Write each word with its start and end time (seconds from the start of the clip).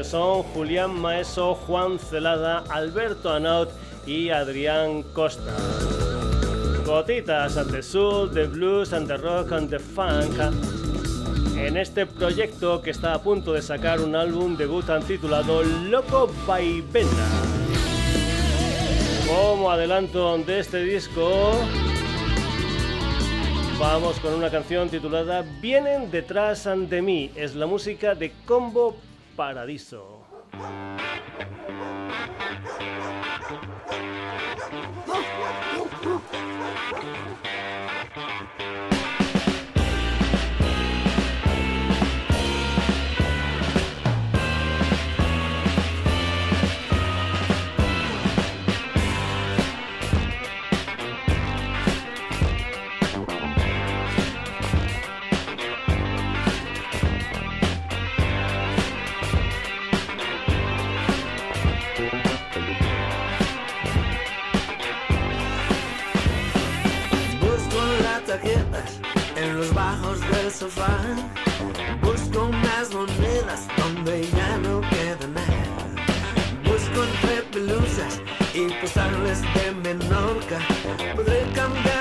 Son 0.03 0.43
Julián 0.43 0.99
Maeso, 0.99 1.55
Juan 1.55 1.99
Celada, 1.99 2.63
Alberto 2.69 3.31
Anaut 3.31 3.69
y 4.05 4.29
Adrián 4.29 5.03
Costa. 5.13 5.55
Gotitas 6.85 7.57
ante 7.57 7.81
soul, 7.83 8.29
the 8.31 8.47
blues, 8.47 8.93
and 8.93 9.07
the 9.07 9.17
rock, 9.17 9.51
and 9.51 9.69
the 9.69 9.79
funk. 9.79 10.33
En 11.55 11.77
este 11.77 12.05
proyecto 12.05 12.81
que 12.81 12.91
está 12.91 13.13
a 13.13 13.21
punto 13.21 13.53
de 13.53 13.61
sacar 13.61 13.99
un 14.01 14.15
álbum 14.15 14.57
debut 14.57 14.85
titulado 15.07 15.61
Loco 15.63 16.29
Vaivena. 16.47 17.27
Como 19.27 19.69
adelanto 19.69 20.37
de 20.39 20.59
este 20.59 20.83
disco, 20.83 21.51
vamos 23.79 24.19
con 24.19 24.33
una 24.33 24.49
canción 24.49 24.89
titulada 24.89 25.45
Vienen 25.61 26.09
detrás 26.09 26.67
de 26.89 27.01
mí. 27.01 27.31
Es 27.35 27.55
la 27.55 27.67
música 27.67 28.15
de 28.15 28.31
Combo 28.45 28.95
Paradiso. 29.35 30.23
sofá. 70.61 70.99
Busco 72.01 72.45
unas 72.45 72.93
monedas 72.93 73.67
donde 73.77 74.29
ya 74.29 74.57
no 74.57 74.81
queda 74.81 75.27
nada. 75.27 75.83
Busco 76.63 77.03
entre 77.03 77.41
pelusas 77.51 78.21
y 78.53 78.69
postales 78.79 79.41
de 79.41 79.71
Menorca. 79.83 80.59
Podré 81.15 81.41
cambiar 81.55 82.00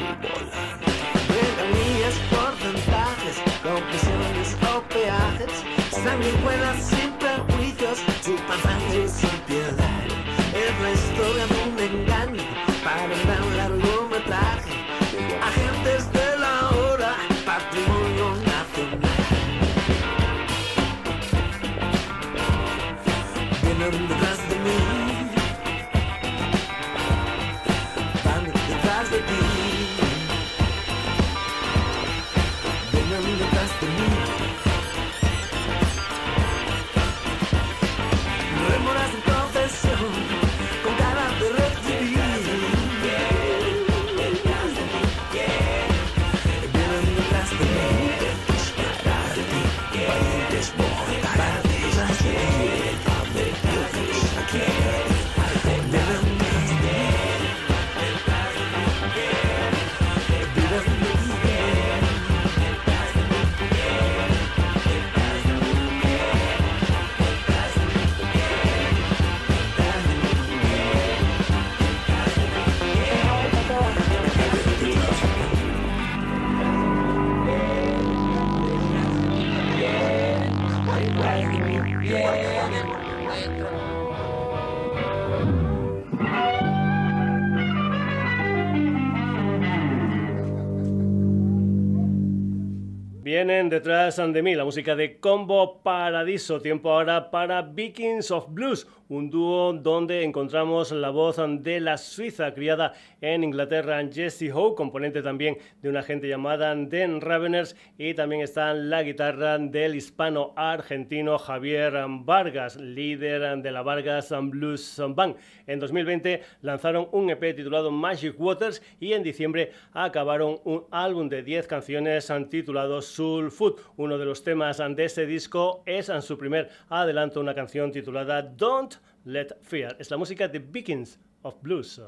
Basketball 0.00 0.69
detrás 93.70 94.16
de 94.16 94.42
mí 94.42 94.56
la 94.56 94.64
música 94.64 94.96
de 94.96 95.20
Combo 95.20 95.80
Paradiso. 95.82 96.60
Tiempo 96.60 96.90
ahora 96.90 97.30
para 97.30 97.62
Vikings 97.62 98.32
of 98.32 98.46
Blues, 98.48 98.86
un 99.10 99.28
dúo 99.28 99.72
donde 99.72 100.22
encontramos 100.22 100.92
la 100.92 101.10
voz 101.10 101.36
de 101.36 101.80
la 101.80 101.98
suiza 101.98 102.54
criada 102.54 102.94
en 103.20 103.42
Inglaterra, 103.42 104.00
Jesse 104.10 104.52
Howe, 104.54 104.76
componente 104.76 105.20
también 105.20 105.58
de 105.82 105.88
una 105.88 106.02
gente 106.04 106.28
llamada 106.28 106.72
Den 106.76 107.20
Raveners, 107.20 107.74
y 107.98 108.14
también 108.14 108.40
está 108.40 108.72
la 108.72 109.02
guitarra 109.02 109.58
del 109.58 109.96
hispano 109.96 110.52
argentino 110.54 111.38
Javier 111.38 111.92
Vargas, 112.08 112.76
líder 112.76 113.60
de 113.60 113.70
la 113.72 113.82
Vargas 113.82 114.32
Blues 114.42 115.02
Band. 115.08 115.34
En 115.66 115.80
2020 115.80 116.42
lanzaron 116.62 117.08
un 117.10 117.30
EP 117.30 117.56
titulado 117.56 117.90
Magic 117.90 118.38
Waters 118.38 118.80
y 119.00 119.12
en 119.12 119.24
diciembre 119.24 119.72
acabaron 119.92 120.60
un 120.64 120.84
álbum 120.92 121.28
de 121.28 121.42
10 121.42 121.66
canciones 121.66 122.32
titulado 122.48 123.02
Soul 123.02 123.50
Food. 123.50 123.80
Uno 123.96 124.18
de 124.18 124.24
los 124.24 124.44
temas 124.44 124.78
de 124.78 125.04
este 125.04 125.26
disco 125.26 125.82
es 125.84 126.08
en 126.08 126.22
su 126.22 126.38
primer 126.38 126.70
adelanto 126.88 127.40
una 127.40 127.54
canción 127.54 127.90
titulada 127.90 128.42
Don't 128.42 128.99
Let 129.24 129.58
Fear. 129.62 129.96
Es 129.98 130.10
la 130.10 130.16
música 130.16 130.48
de 130.48 130.58
Vikings 130.58 131.18
of 131.42 131.60
Blues. 131.62 132.00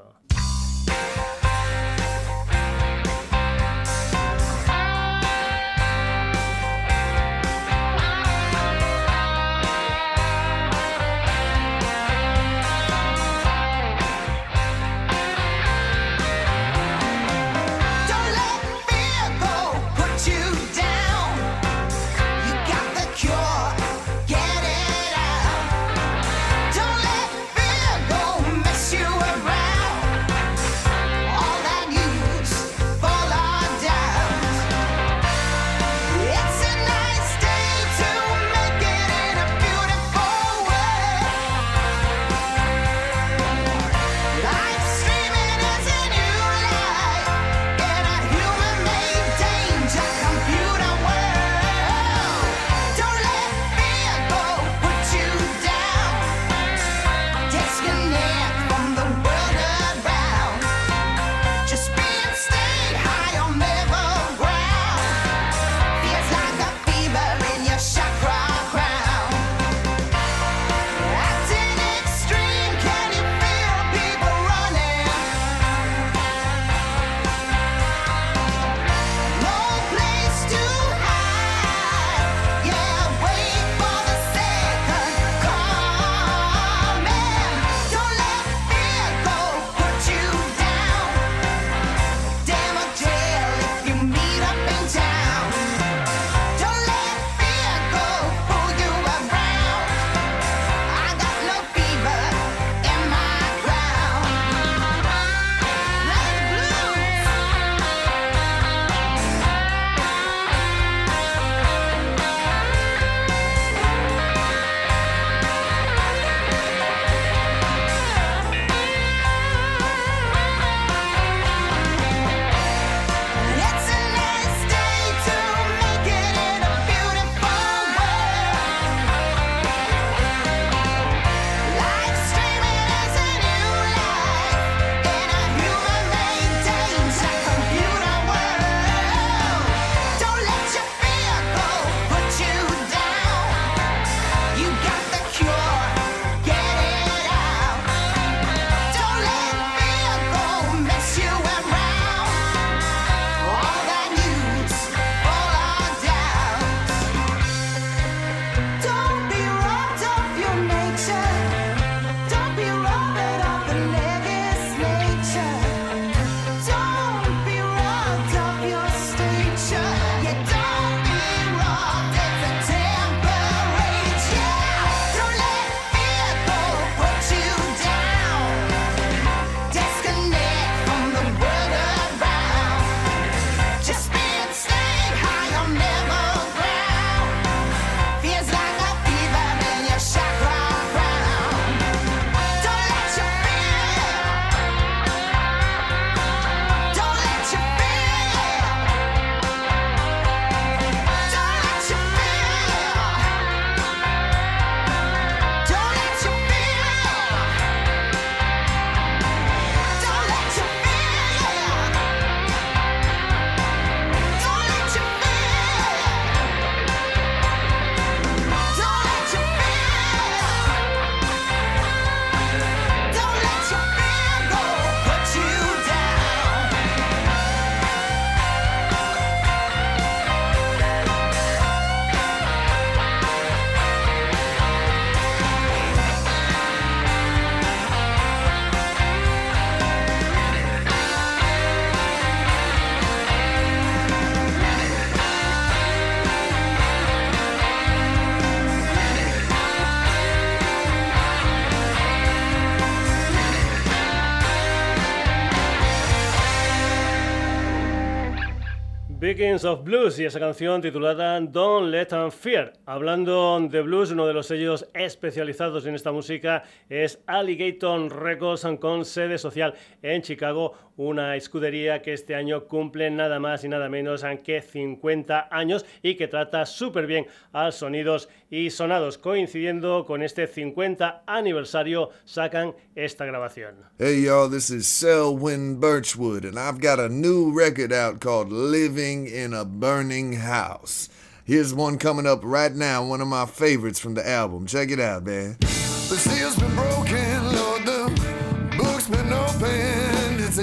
Vikings 259.33 259.65
of 259.65 259.83
Blues 259.83 260.19
y 260.19 260.27
esa 260.27 260.39
canción 260.39 260.83
titulada 260.83 261.41
Don't 261.41 261.91
Let 261.91 262.09
Them 262.09 262.31
Fear. 262.31 262.75
Hablando 262.85 263.59
de 263.67 263.81
blues, 263.81 264.11
uno 264.11 264.27
de 264.27 264.35
los 264.35 264.47
sellos 264.47 264.87
especializados 264.93 265.87
en 265.87 265.95
esta 265.95 266.13
música 266.13 266.65
es 266.91 267.19
Alligator 267.27 268.15
Records 268.15 268.67
con 268.79 269.07
sede 269.07 269.39
social 269.39 269.73
en 270.03 270.21
Chicago, 270.21 270.75
una 270.97 271.37
escudería 271.37 272.03
que 272.03 272.13
este 272.13 272.35
año 272.35 272.67
cumple 272.67 273.11
nada 273.11 273.39
más 273.41 273.65
y 273.65 273.69
nada 273.69 273.89
menos 273.89 274.25
que 274.45 274.61
50 274.61 275.49
años 275.51 275.85
y 276.03 276.17
que 276.17 276.29
trata 276.29 276.67
súper 276.67 277.07
bien 277.07 277.27
a 277.53 277.73
sonidos 277.73 278.29
y 278.51 278.71
sonados. 278.71 279.19
Coincidiendo 279.19 280.05
con 280.05 280.23
este 280.23 280.47
50 280.47 281.25
aniversario, 281.27 282.11
sacan 282.25 282.75
esta 282.95 283.25
grabación. 283.25 283.77
Hey 283.99 284.23
y'all, 284.23 284.51
this 284.51 284.71
is 284.71 284.87
Selwyn 284.87 285.81
Birchwood 285.81 286.45
and 286.45 286.59
I've 286.59 286.81
got 286.81 287.01
a 287.01 287.09
new 287.09 287.53
record 287.53 287.93
out 287.93 288.21
called 288.21 288.53
Living 288.53 288.93
living 288.93 289.27
in 289.27 289.55
a 289.55 289.65
burning 289.65 290.35
house. 290.35 291.09
Here's 291.45 291.73
one 291.73 291.99
coming 291.99 292.27
up 292.27 292.41
right 292.43 292.73
now, 292.73 293.05
one 293.05 293.21
of 293.21 293.29
my 293.29 293.47
favorites 293.47 293.99
from 293.99 294.15
the 294.15 294.29
album. 294.29 294.67
Check 294.67 294.91
it 294.91 295.01
out, 295.01 295.25
man. 295.25 295.57
The 295.61 296.19
seal's 296.19 296.57
been 296.57 296.75
broken, 296.75 297.55
Lord, 297.55 297.72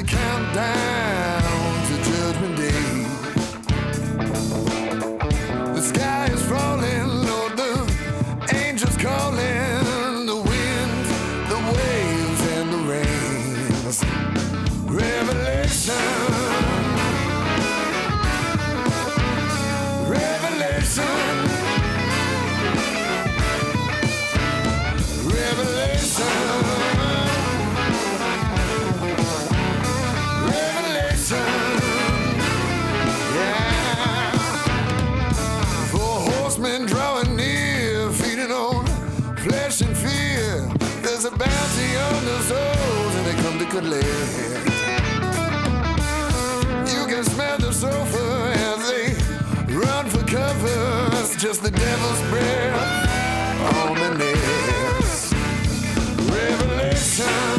countdown 0.03 1.48
There's 41.21 41.33
a 41.33 41.37
bounty 41.37 41.97
on 41.97 42.23
the 42.23 42.39
souls 42.43 43.15
and 43.15 43.27
they 43.27 43.35
come 43.43 43.59
to 43.59 43.65
collect. 43.65 44.05
You 46.93 47.07
can 47.07 47.25
smell 47.25 47.57
the 47.57 47.73
sulfur 47.73 48.53
as 48.53 48.89
they 48.89 49.75
run 49.75 50.09
for 50.09 50.25
cover. 50.25 51.09
It's 51.19 51.35
just 51.35 51.61
the 51.61 51.71
devil's 51.71 52.21
breath 52.29 53.09
on 53.83 53.95
the 53.95 54.17
nest. 54.17 55.33
Revelation. 56.31 57.58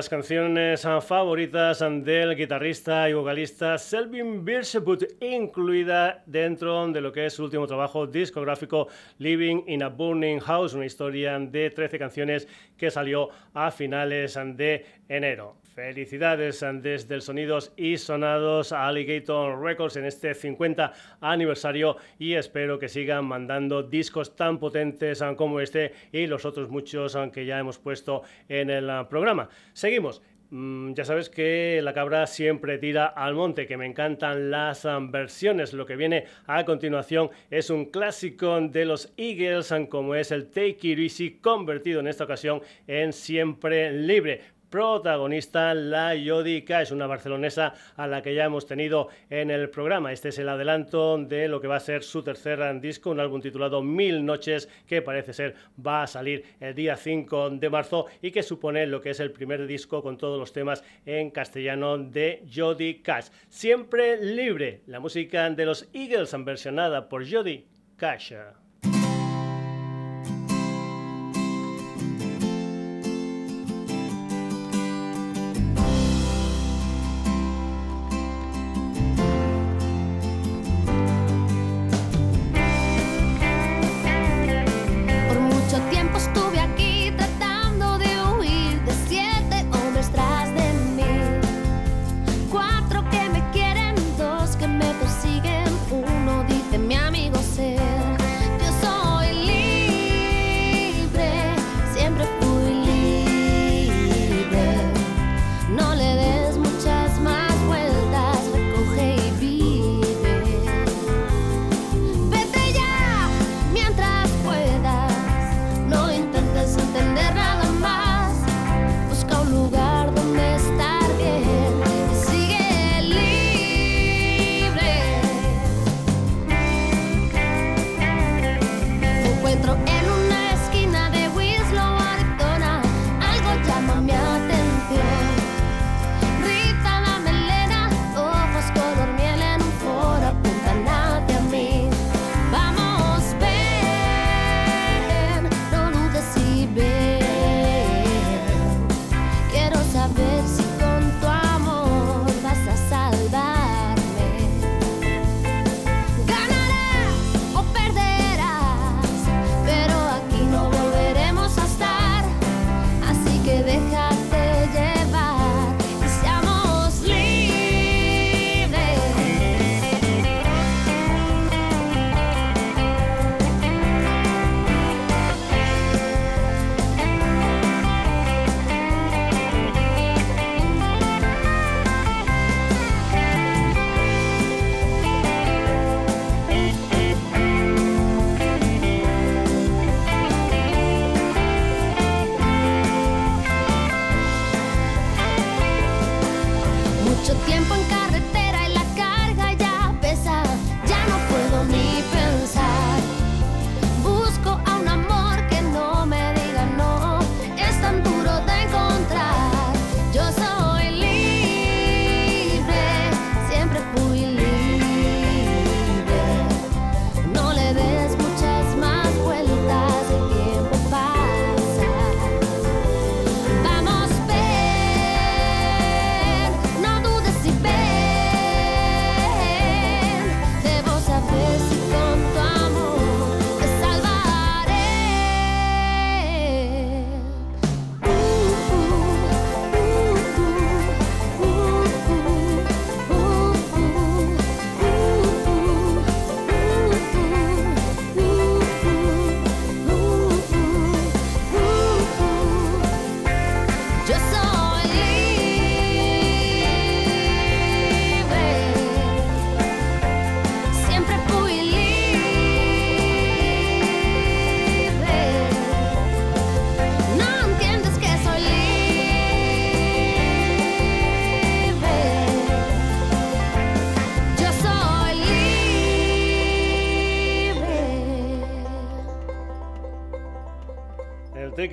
Las 0.00 0.08
canciones 0.08 0.80
favoritas 1.02 1.80
del 1.80 2.34
guitarrista 2.34 3.06
y 3.10 3.12
vocalista 3.12 3.76
Selvin 3.76 4.42
Birchwood, 4.42 5.04
incluida 5.20 6.22
dentro 6.24 6.88
de 6.88 7.02
lo 7.02 7.12
que 7.12 7.26
es 7.26 7.34
su 7.34 7.44
último 7.44 7.66
trabajo 7.66 8.06
discográfico 8.06 8.88
Living 9.18 9.64
in 9.66 9.82
a 9.82 9.90
Burning 9.90 10.38
House, 10.38 10.72
una 10.72 10.86
historia 10.86 11.38
de 11.38 11.68
13 11.68 11.98
canciones 11.98 12.48
que 12.78 12.90
salió 12.90 13.28
a 13.52 13.70
finales 13.70 14.38
de 14.56 14.86
enero. 15.06 15.59
Felicidades 15.74 16.64
desde 16.82 17.14
el 17.14 17.22
Sonidos 17.22 17.72
y 17.76 17.96
Sonados 17.96 18.72
a 18.72 18.88
Alligator 18.88 19.62
Records 19.62 19.96
en 19.96 20.04
este 20.04 20.34
50 20.34 20.92
aniversario 21.20 21.96
y 22.18 22.34
espero 22.34 22.78
que 22.78 22.88
sigan 22.88 23.24
mandando 23.26 23.84
discos 23.84 24.34
tan 24.34 24.58
potentes 24.58 25.22
como 25.36 25.60
este 25.60 25.92
y 26.10 26.26
los 26.26 26.44
otros 26.44 26.70
muchos 26.70 27.16
que 27.32 27.46
ya 27.46 27.60
hemos 27.60 27.78
puesto 27.78 28.22
en 28.48 28.68
el 28.68 29.06
programa. 29.08 29.48
Seguimos. 29.72 30.22
Mm, 30.52 30.94
ya 30.94 31.04
sabes 31.04 31.30
que 31.30 31.80
la 31.80 31.94
cabra 31.94 32.26
siempre 32.26 32.78
tira 32.78 33.06
al 33.06 33.36
monte, 33.36 33.68
que 33.68 33.76
me 33.76 33.86
encantan 33.86 34.50
las 34.50 34.84
versiones. 35.08 35.72
Lo 35.72 35.86
que 35.86 35.94
viene 35.94 36.24
a 36.46 36.64
continuación 36.64 37.30
es 37.50 37.70
un 37.70 37.84
clásico 37.84 38.60
de 38.60 38.84
los 38.84 39.12
Eagles, 39.16 39.72
como 39.88 40.16
es 40.16 40.32
el 40.32 40.48
Take 40.48 40.78
It 40.82 40.98
Easy, 40.98 41.38
convertido 41.40 42.00
en 42.00 42.08
esta 42.08 42.24
ocasión 42.24 42.60
en 42.88 43.12
Siempre 43.12 43.92
Libre 43.92 44.40
protagonista 44.70 45.74
la 45.74 46.14
Jodi 46.24 46.62
Cash, 46.62 46.92
una 46.92 47.06
barcelonesa 47.06 47.74
a 47.96 48.06
la 48.06 48.22
que 48.22 48.34
ya 48.34 48.44
hemos 48.44 48.66
tenido 48.66 49.08
en 49.28 49.50
el 49.50 49.68
programa. 49.68 50.12
Este 50.12 50.28
es 50.28 50.38
el 50.38 50.48
adelanto 50.48 51.18
de 51.18 51.48
lo 51.48 51.60
que 51.60 51.68
va 51.68 51.76
a 51.76 51.80
ser 51.80 52.02
su 52.02 52.22
tercer 52.22 52.80
disco, 52.80 53.10
un 53.10 53.20
álbum 53.20 53.40
titulado 53.40 53.82
Mil 53.82 54.24
Noches, 54.24 54.68
que 54.86 55.02
parece 55.02 55.32
ser 55.32 55.54
va 55.84 56.04
a 56.04 56.06
salir 56.06 56.44
el 56.60 56.74
día 56.74 56.96
5 56.96 57.50
de 57.50 57.70
marzo 57.70 58.06
y 58.22 58.30
que 58.30 58.42
supone 58.42 58.86
lo 58.86 59.00
que 59.00 59.10
es 59.10 59.20
el 59.20 59.32
primer 59.32 59.66
disco 59.66 60.02
con 60.02 60.16
todos 60.16 60.38
los 60.38 60.52
temas 60.52 60.84
en 61.04 61.30
castellano 61.30 61.98
de 61.98 62.44
Jodi 62.54 63.02
Cash. 63.02 63.28
Siempre 63.48 64.24
libre, 64.24 64.82
la 64.86 65.00
música 65.00 65.50
de 65.50 65.66
los 65.66 65.88
Eagles 65.92 66.34
versionada 66.44 67.08
por 67.08 67.28
Jodi 67.28 67.66
Cash. 67.96 68.32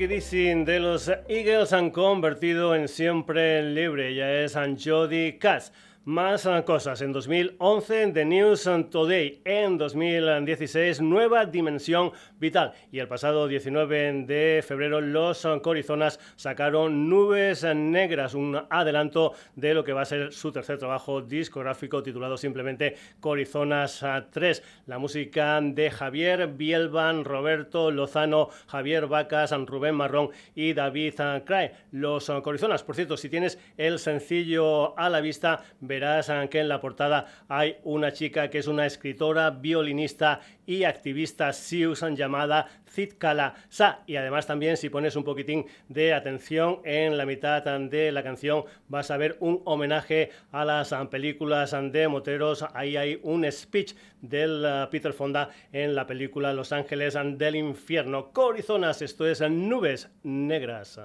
De 0.08 0.80
los 0.80 1.12
Eagles 1.28 1.74
han 1.74 1.90
convertido 1.90 2.74
en 2.74 2.88
siempre 2.88 3.62
libre. 3.62 4.16
Ya 4.16 4.32
es 4.32 4.56
Jody 4.82 5.34
Katz. 5.34 5.74
Más 6.08 6.46
ah, 6.46 6.64
cosas. 6.64 7.02
En 7.02 7.12
2011, 7.12 8.14
The 8.14 8.24
News 8.24 8.64
Today. 8.90 9.42
En 9.44 9.78
2016, 9.78 11.02
Nueva 11.02 11.46
Dimensión 11.46 12.14
Vital. 12.40 12.72
Y 12.94 13.00
el 13.00 13.10
pasado 13.10 13.46
19 13.46 14.24
de 14.26 14.64
febrero, 14.66 15.02
los 15.02 15.46
Corizonas 15.62 16.18
sacaron 16.38 17.10
Nubes 17.10 17.66
Negras, 17.76 18.36
un 18.36 18.58
adelanto 18.70 19.34
de 19.58 19.74
lo 19.74 19.84
que 19.84 19.92
va 19.92 20.04
a 20.04 20.06
ser 20.06 20.32
su 20.32 20.54
tercer 20.54 20.78
trabajo 20.78 21.22
discográfico 21.22 22.02
titulado 22.02 22.38
simplemente 22.38 22.96
Corizonas 23.20 24.02
3. 24.32 24.64
La 24.86 25.00
música 25.00 25.60
de 25.62 25.92
Javier 25.92 26.48
Bielban, 26.48 27.26
Roberto 27.26 27.92
Lozano, 27.92 28.48
Javier 28.68 29.08
Vacas, 29.08 29.52
Rubén 29.52 29.96
Marrón 29.96 30.30
y 30.56 30.72
David 30.72 31.16
Cray. 31.44 31.72
Los 31.92 32.32
Corizonas, 32.44 32.84
por 32.84 32.96
cierto, 32.96 33.18
si 33.18 33.28
tienes 33.28 33.60
el 33.76 34.00
sencillo 34.00 34.98
a 34.98 35.10
la 35.10 35.20
vista, 35.20 35.66
verás 36.00 36.32
que 36.50 36.60
en 36.60 36.70
la 36.70 36.80
portada 36.80 37.26
hay 37.48 37.78
una 37.84 38.14
chica 38.14 38.50
que 38.50 38.60
es 38.60 38.68
una 38.68 38.86
escritora, 38.86 39.50
violinista 39.50 40.42
y 40.66 40.84
activista 40.84 41.52
Siusan 41.54 42.16
llamada 42.16 42.68
Zitkala 42.88 43.56
Sa. 43.70 44.02
Y 44.06 44.16
además 44.16 44.46
también 44.46 44.78
si 44.78 44.90
pones 44.90 45.16
un 45.16 45.24
poquitín 45.24 45.66
de 45.90 46.14
atención 46.14 46.82
en 46.84 47.18
la 47.18 47.26
mitad 47.26 47.64
de 47.64 48.12
la 48.12 48.22
canción 48.22 48.66
vas 48.88 49.10
a 49.10 49.18
ver 49.18 49.38
un 49.40 49.62
homenaje 49.66 50.30
a 50.52 50.66
las 50.66 50.94
películas 51.10 51.76
de 51.92 52.08
moteros. 52.08 52.64
Ahí 52.74 52.96
hay 52.96 53.20
un 53.24 53.50
speech 53.52 53.96
del 54.22 54.64
uh, 54.64 54.90
Peter 54.92 55.14
Fonda 55.14 55.50
en 55.72 55.96
la 55.96 56.06
película 56.06 56.54
Los 56.54 56.72
Ángeles 56.72 57.18
del 57.38 57.56
Infierno. 57.56 58.32
Corizonas, 58.32 59.02
esto 59.02 59.26
es 59.26 59.42
Nubes 59.42 60.10
Negras. 60.24 61.00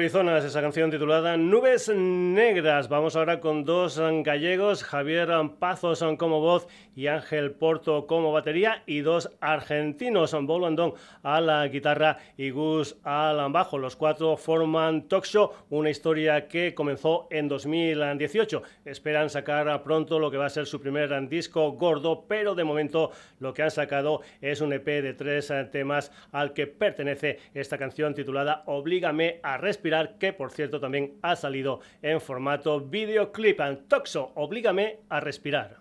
Nuevo 0.00 0.08
de 0.08 0.10
Corizona 0.10 0.38
es 0.38 0.44
esa 0.44 0.62
canción 0.62 0.90
titulada 0.90 1.36
Nubes 1.36 1.90
Negras. 1.94 2.88
Vamos 2.88 3.16
ahora 3.16 3.40
con 3.40 3.64
dos 3.64 4.00
gallegos, 4.22 4.82
Javier 4.82 5.28
Pazos 5.58 6.02
como 6.16 6.40
voz 6.40 6.66
y 6.96 7.06
Ángel 7.06 7.52
Porto 7.52 8.06
como 8.06 8.32
batería, 8.32 8.82
y 8.86 9.00
dos 9.00 9.30
argentinos, 9.40 10.34
Bolo 10.42 10.66
Andón 10.66 10.94
a 11.22 11.40
la 11.40 11.66
guitarra 11.68 12.18
y 12.36 12.50
Gus 12.50 12.96
al 13.04 13.52
bajo. 13.52 13.78
Los 13.78 13.96
cuatro 13.96 14.36
forman 14.36 15.08
Talk 15.08 15.24
una 15.70 15.90
historia 15.90 16.48
que 16.48 16.74
comenzó 16.74 17.26
en 17.30 17.48
2018. 17.48 18.62
Esperan 18.84 19.30
sacar 19.30 19.82
pronto 19.82 20.18
lo 20.18 20.30
que 20.30 20.36
va 20.38 20.46
a 20.46 20.50
ser 20.50 20.66
su 20.66 20.80
primer 20.80 21.28
disco 21.28 21.72
gordo, 21.72 22.24
pero 22.26 22.54
de 22.54 22.64
momento 22.64 23.10
lo 23.38 23.52
que 23.52 23.62
han 23.62 23.70
sacado 23.70 24.22
es 24.40 24.60
un 24.60 24.72
EP 24.72 24.86
de 24.86 25.14
tres 25.14 25.52
temas 25.70 26.10
al 26.32 26.52
que 26.52 26.66
pertenece 26.66 27.38
esta 27.54 27.78
canción 27.78 28.14
titulada 28.14 28.62
Oblígame 28.66 29.40
a 29.42 29.56
respirar, 29.58 29.89
que 30.18 30.32
por 30.32 30.50
cierto 30.50 30.80
también 30.80 31.18
ha 31.22 31.36
salido 31.36 31.80
en 32.02 32.20
formato 32.20 32.80
videoclip. 32.80 33.60
Toxo, 33.88 34.32
oblígame 34.34 35.00
a 35.08 35.20
respirar. 35.20 35.79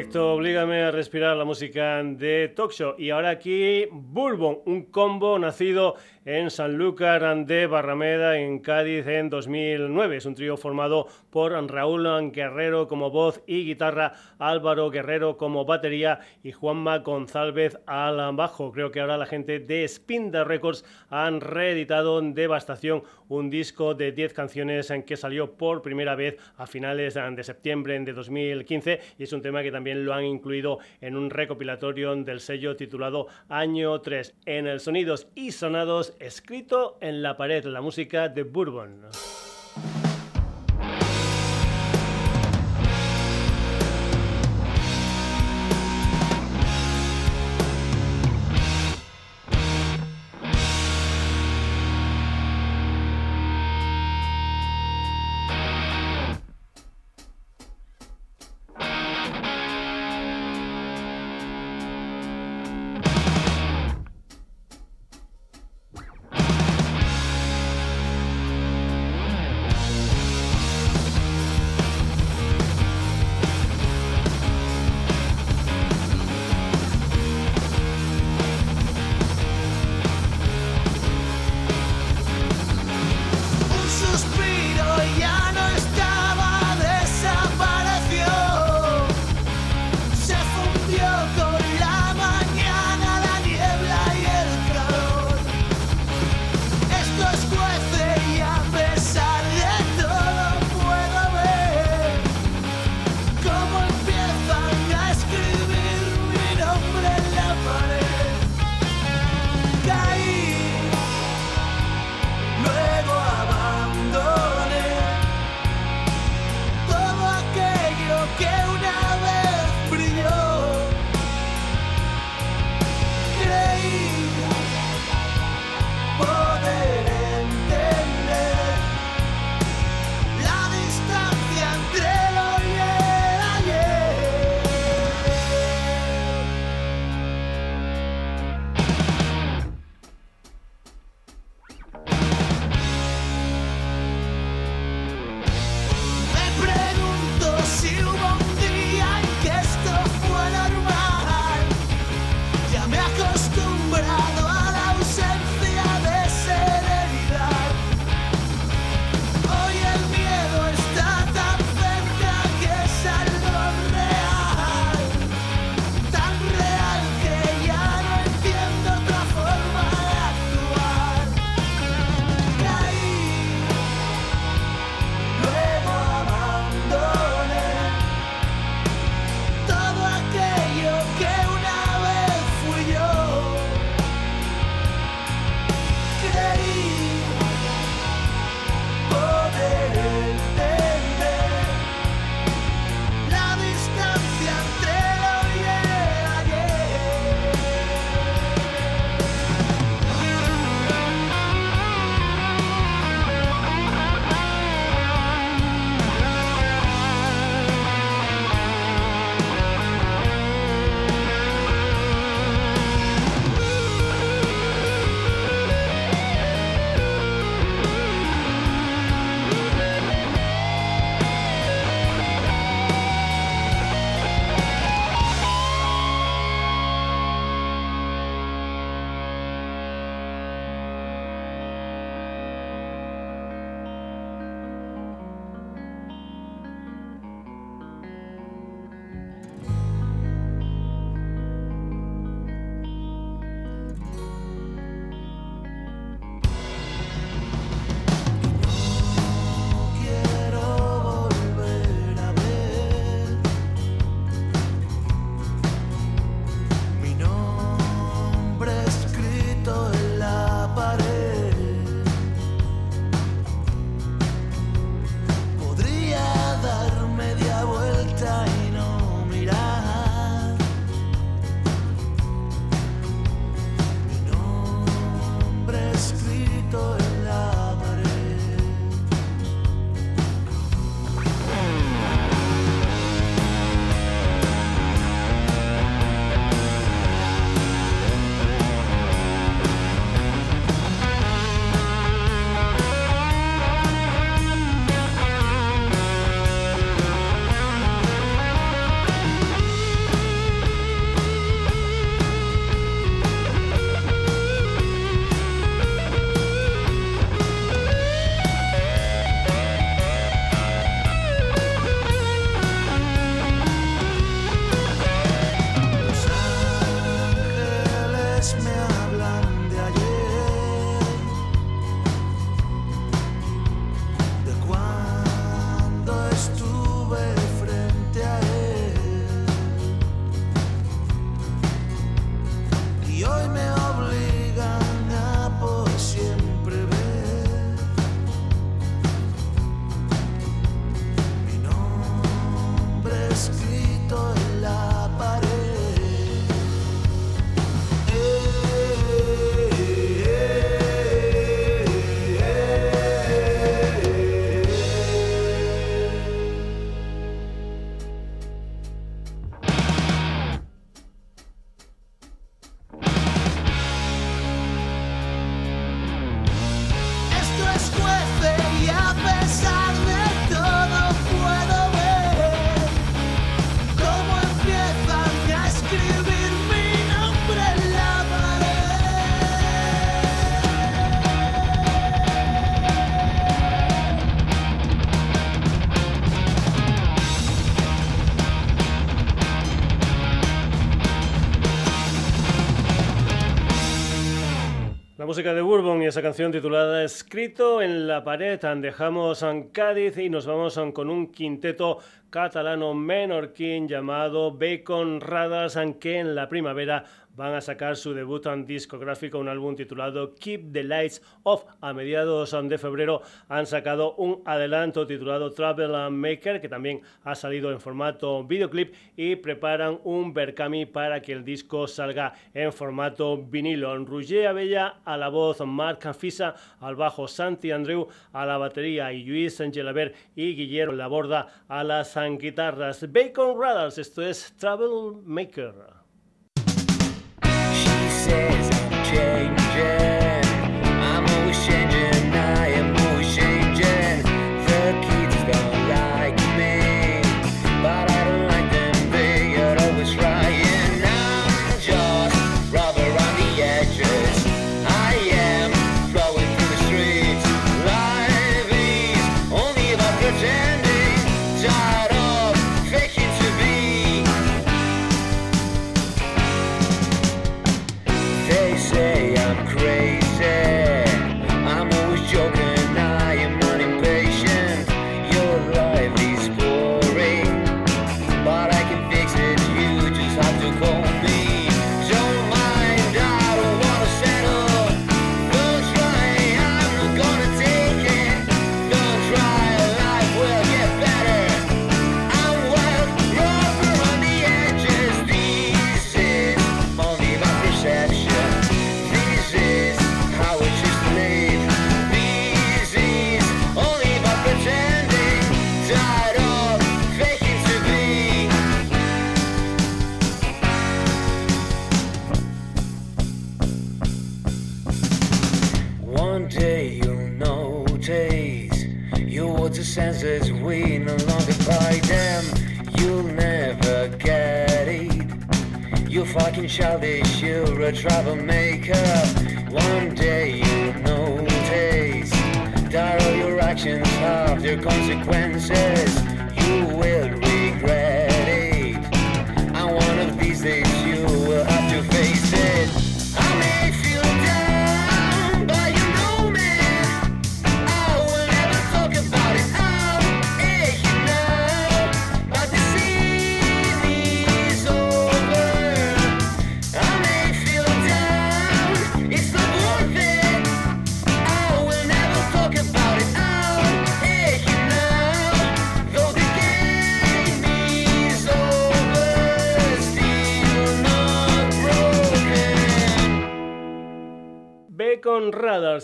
En 0.00 0.04
efecto, 0.04 0.32
oblígame 0.32 0.82
a 0.84 0.90
respirar 0.90 1.36
la 1.36 1.44
música 1.44 2.02
de 2.02 2.54
Show. 2.70 2.94
Y 2.96 3.10
ahora 3.10 3.28
aquí, 3.28 3.84
Bourbon, 3.92 4.60
un 4.64 4.84
combo 4.84 5.38
nacido 5.38 5.94
en 6.36 6.48
Sanlúcar 6.48 7.44
de 7.44 7.66
Barrameda, 7.66 8.38
en 8.38 8.60
Cádiz, 8.60 9.04
en 9.08 9.30
2009. 9.30 10.16
Es 10.16 10.26
un 10.26 10.36
trío 10.36 10.56
formado 10.56 11.08
por 11.28 11.50
Raúl 11.68 12.30
Guerrero 12.30 12.86
como 12.86 13.10
voz 13.10 13.42
y 13.48 13.64
guitarra, 13.64 14.12
Álvaro 14.38 14.90
Guerrero 14.90 15.36
como 15.36 15.64
batería 15.64 16.20
y 16.44 16.52
Juanma 16.52 16.98
González 16.98 17.80
al 17.84 18.36
bajo. 18.36 18.70
Creo 18.70 18.92
que 18.92 19.00
ahora 19.00 19.18
la 19.18 19.26
gente 19.26 19.58
de 19.58 19.88
Spinda 19.88 20.44
Records 20.44 20.84
han 21.08 21.40
reeditado 21.40 22.20
Devastación, 22.20 23.02
un 23.26 23.50
disco 23.50 23.94
de 23.94 24.12
10 24.12 24.32
canciones 24.32 24.90
en 24.92 25.02
que 25.02 25.16
salió 25.16 25.56
por 25.56 25.82
primera 25.82 26.14
vez 26.14 26.36
a 26.56 26.68
finales 26.68 27.14
de 27.14 27.42
septiembre 27.42 27.98
de 27.98 28.12
2015 28.12 29.00
y 29.18 29.24
es 29.24 29.32
un 29.32 29.42
tema 29.42 29.64
que 29.64 29.72
también 29.72 30.04
lo 30.04 30.14
han 30.14 30.24
incluido 30.24 30.78
en 31.00 31.16
un 31.16 31.28
recopilatorio 31.28 32.14
del 32.14 32.38
sello 32.38 32.76
titulado 32.76 33.26
Año 33.48 34.00
3 34.00 34.36
en 34.46 34.68
el 34.68 34.78
Sonidos 34.78 35.26
y 35.34 35.50
Sonados 35.50 36.14
escrito 36.20 36.98
en 37.00 37.22
la 37.22 37.36
pared, 37.36 37.64
la 37.64 37.80
música 37.80 38.28
de 38.28 38.44
Bourbon. 38.44 39.06
De 395.42 395.62
Bourbon 395.62 396.02
y 396.02 396.06
esa 396.06 396.20
canción 396.20 396.52
titulada 396.52 397.02
Escrito 397.02 397.80
en 397.80 398.06
la 398.06 398.22
pared. 398.22 398.60
Dejamos 398.76 399.42
a 399.42 399.54
Cádiz 399.72 400.18
y 400.18 400.28
nos 400.28 400.44
vamos 400.44 400.78
con 400.92 401.08
un 401.08 401.32
quinteto 401.32 401.98
catalano 402.28 402.92
menorquín 402.92 403.88
llamado 403.88 404.52
Bacon 404.52 405.18
Radas, 405.22 405.78
aunque 405.78 406.18
en 406.18 406.34
la 406.34 406.50
primavera 406.50 407.04
van 407.36 407.54
a 407.54 407.60
sacar 407.60 407.96
su 407.96 408.14
debut 408.14 408.44
en 408.46 408.66
discográfico, 408.66 409.38
un 409.38 409.48
álbum 409.48 409.76
titulado 409.76 410.34
Keep 410.34 410.72
the 410.72 410.84
Lights 410.84 411.22
Off. 411.42 411.64
A 411.80 411.92
mediados 411.92 412.54
de 412.62 412.78
febrero 412.78 413.22
han 413.48 413.66
sacado 413.66 414.14
un 414.16 414.42
adelanto 414.44 415.06
titulado 415.06 415.52
Travel 415.52 416.10
Maker, 416.10 416.60
que 416.60 416.68
también 416.68 417.00
ha 417.24 417.34
salido 417.34 417.70
en 417.72 417.80
formato 417.80 418.44
videoclip, 418.44 418.94
y 419.16 419.36
preparan 419.36 420.00
un 420.04 420.32
Berkami 420.32 420.86
para 420.86 421.20
que 421.22 421.32
el 421.32 421.44
disco 421.44 421.86
salga 421.86 422.34
en 422.54 422.72
formato 422.72 423.36
vinilo. 423.38 423.96
Roger 424.04 424.48
Abella 424.48 425.00
a 425.04 425.16
la 425.16 425.28
voz, 425.28 425.60
Marc 425.60 426.12
Fisa 426.14 426.54
al 426.80 426.96
bajo, 426.96 427.28
Santi 427.28 427.70
Andreu 427.70 428.08
a 428.32 428.46
la 428.46 428.58
batería 428.58 429.12
y 429.12 429.24
Luis 429.24 429.58
Gelabert 429.72 430.14
y 430.34 430.54
Guillermo 430.54 430.94
Laborda 430.94 431.64
a 431.68 431.84
las 431.84 432.16
guitarras. 432.38 433.10
Bacon 433.12 433.56
Brothers, 433.56 433.98
esto 433.98 434.22
es 434.22 434.54
Travel 434.56 435.22
Maker. 435.24 435.99
faces. 438.30 440.09
Troublemaker. 528.00 528.59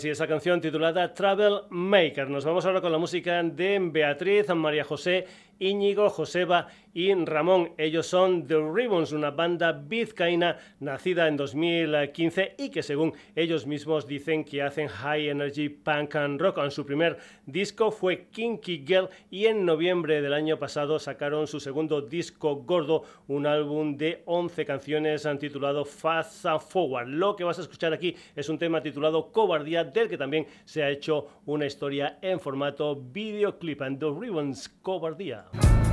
Y 0.07 0.11
esa 0.11 0.25
canción 0.25 0.61
titulada 0.61 1.13
Travel 1.13 1.63
Maker. 1.69 2.29
Nos 2.29 2.45
vamos 2.45 2.65
ahora 2.65 2.79
con 2.79 2.93
la 2.93 2.97
música 2.97 3.43
de 3.43 3.77
Beatriz, 3.91 4.47
María 4.55 4.85
José 4.85 5.25
Íñigo, 5.59 6.09
Joseba 6.09 6.67
y 6.93 7.13
Ramón. 7.13 7.73
Ellos 7.77 8.07
son 8.07 8.47
The 8.47 8.57
Ribbons, 8.57 9.11
una 9.11 9.31
banda 9.31 9.71
vizcaína 9.71 10.57
nacida 10.79 11.27
en 11.27 11.37
2015 11.37 12.55
y 12.57 12.69
que 12.69 12.81
según 12.83 13.13
ellos 13.35 13.67
mismos 13.67 14.07
dicen 14.07 14.43
que 14.43 14.63
hacen 14.63 14.87
high 14.87 15.29
energy 15.29 15.69
punk 15.69 16.15
and 16.15 16.41
rock. 16.41 16.57
En 16.57 16.71
su 16.71 16.85
primer 16.85 17.17
disco 17.45 17.91
fue 17.91 18.27
Kinky 18.31 18.83
Girl 18.85 19.09
y 19.29 19.45
en 19.45 19.65
noviembre 19.65 20.21
del 20.21 20.33
año 20.33 20.57
pasado 20.57 20.99
sacaron 20.99 21.47
su 21.47 21.59
segundo 21.59 22.01
disco 22.01 22.55
gordo, 22.57 23.03
un 23.27 23.45
álbum 23.45 23.95
de 23.95 24.23
11 24.25 24.65
canciones 24.65 25.27
titulado 25.39 25.85
Fast 25.85 26.45
Forward. 26.69 27.07
Lo 27.07 27.35
que 27.35 27.43
vas 27.43 27.59
a 27.59 27.61
escuchar 27.61 27.93
aquí 27.93 28.15
es 28.35 28.49
un 28.49 28.57
tema 28.57 28.81
titulado 28.81 29.31
Cobardía, 29.31 29.83
del 29.83 30.09
que 30.09 30.17
también 30.17 30.47
se 30.65 30.83
ha 30.83 30.89
hecho 30.89 31.27
una 31.45 31.65
historia 31.65 32.17
en 32.21 32.39
formato 32.39 32.95
videoclip. 32.95 33.81
And 33.81 33.99
The 33.99 34.07
Ribbons, 34.09 34.69
Cobardía. 34.81 35.46
The 35.53 35.86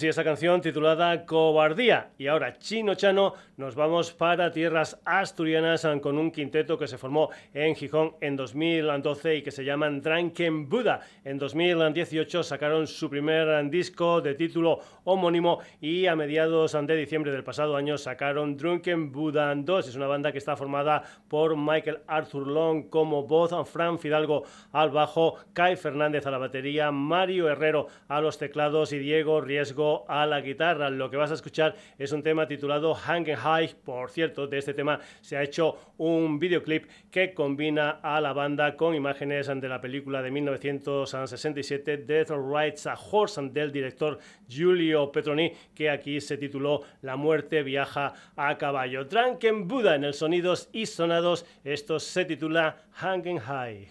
Y 0.00 0.06
esa 0.06 0.22
canción 0.22 0.60
titulada 0.60 1.24
Cobardía. 1.24 2.10
Y 2.18 2.28
ahora, 2.28 2.58
Chino 2.58 2.94
Chano, 2.94 3.32
nos 3.56 3.74
vamos 3.74 4.12
para 4.12 4.52
tierras 4.52 5.00
asturianas 5.04 5.88
con 6.00 6.18
un 6.18 6.30
quinteto 6.30 6.78
que 6.78 6.86
se 6.86 6.98
formó 6.98 7.30
en 7.52 7.74
Gijón 7.74 8.14
en 8.20 8.36
2012 8.36 9.36
y 9.36 9.42
que 9.42 9.50
se 9.50 9.64
llaman 9.64 10.00
Drunken 10.00 10.68
Buddha. 10.68 11.00
En 11.24 11.38
2018 11.38 12.42
sacaron 12.42 12.86
su 12.86 13.10
primer 13.10 13.68
disco 13.70 14.20
de 14.20 14.34
título 14.34 14.78
homónimo 15.04 15.60
y 15.80 16.06
a 16.06 16.14
mediados 16.14 16.76
de 16.80 16.96
diciembre 16.96 17.32
del 17.32 17.42
pasado 17.42 17.74
año 17.74 17.98
sacaron 17.98 18.56
Drunken 18.56 19.10
Buddha 19.10 19.52
2. 19.54 19.88
Es 19.88 19.96
una 19.96 20.06
banda 20.06 20.32
que 20.32 20.38
está 20.38 20.54
formada 20.54 21.02
por 21.28 21.56
Michael 21.56 22.00
Arthur 22.06 22.46
Long 22.46 22.88
como 22.90 23.24
voz, 23.24 23.52
Fran 23.68 23.98
Fidalgo 23.98 24.44
al 24.70 24.90
bajo, 24.90 25.36
Kai 25.54 25.76
Fernández 25.76 26.26
a 26.26 26.30
la 26.30 26.38
batería, 26.38 26.92
Mario 26.92 27.48
Herrero 27.48 27.88
a 28.06 28.20
los 28.20 28.38
teclados 28.38 28.92
y 28.92 28.98
Diego 28.98 29.40
Riesgo 29.40 29.87
a 30.08 30.26
la 30.26 30.40
guitarra. 30.40 30.90
Lo 30.90 31.10
que 31.10 31.16
vas 31.16 31.30
a 31.30 31.34
escuchar 31.34 31.74
es 31.98 32.12
un 32.12 32.22
tema 32.22 32.46
titulado 32.46 32.94
Hanging 32.94 33.36
High. 33.36 33.74
Por 33.84 34.10
cierto, 34.10 34.46
de 34.46 34.58
este 34.58 34.74
tema 34.74 35.00
se 35.20 35.36
ha 35.36 35.42
hecho 35.42 35.94
un 35.98 36.38
videoclip 36.38 36.86
que 37.10 37.34
combina 37.34 38.00
a 38.02 38.20
la 38.20 38.32
banda 38.32 38.76
con 38.76 38.94
imágenes 38.94 39.48
de 39.48 39.68
la 39.68 39.80
película 39.80 40.22
de 40.22 40.30
1967 40.30 41.98
Death 41.98 42.30
Rides 42.30 42.86
a 42.86 42.94
Horse 42.94 43.40
del 43.50 43.72
director 43.72 44.18
Giulio 44.48 45.10
Petroni, 45.12 45.52
que 45.74 45.90
aquí 45.90 46.20
se 46.20 46.36
tituló 46.36 46.82
La 47.02 47.16
muerte 47.16 47.62
viaja 47.62 48.14
a 48.36 48.58
caballo. 48.58 49.04
Drunken 49.04 49.68
Buddha 49.68 49.94
en 49.94 50.04
el 50.04 50.14
Sonidos 50.14 50.68
y 50.72 50.86
Sonados. 50.86 51.46
Esto 51.64 51.98
se 51.98 52.24
titula 52.24 52.76
Hanging 52.92 53.38
High. 53.38 53.88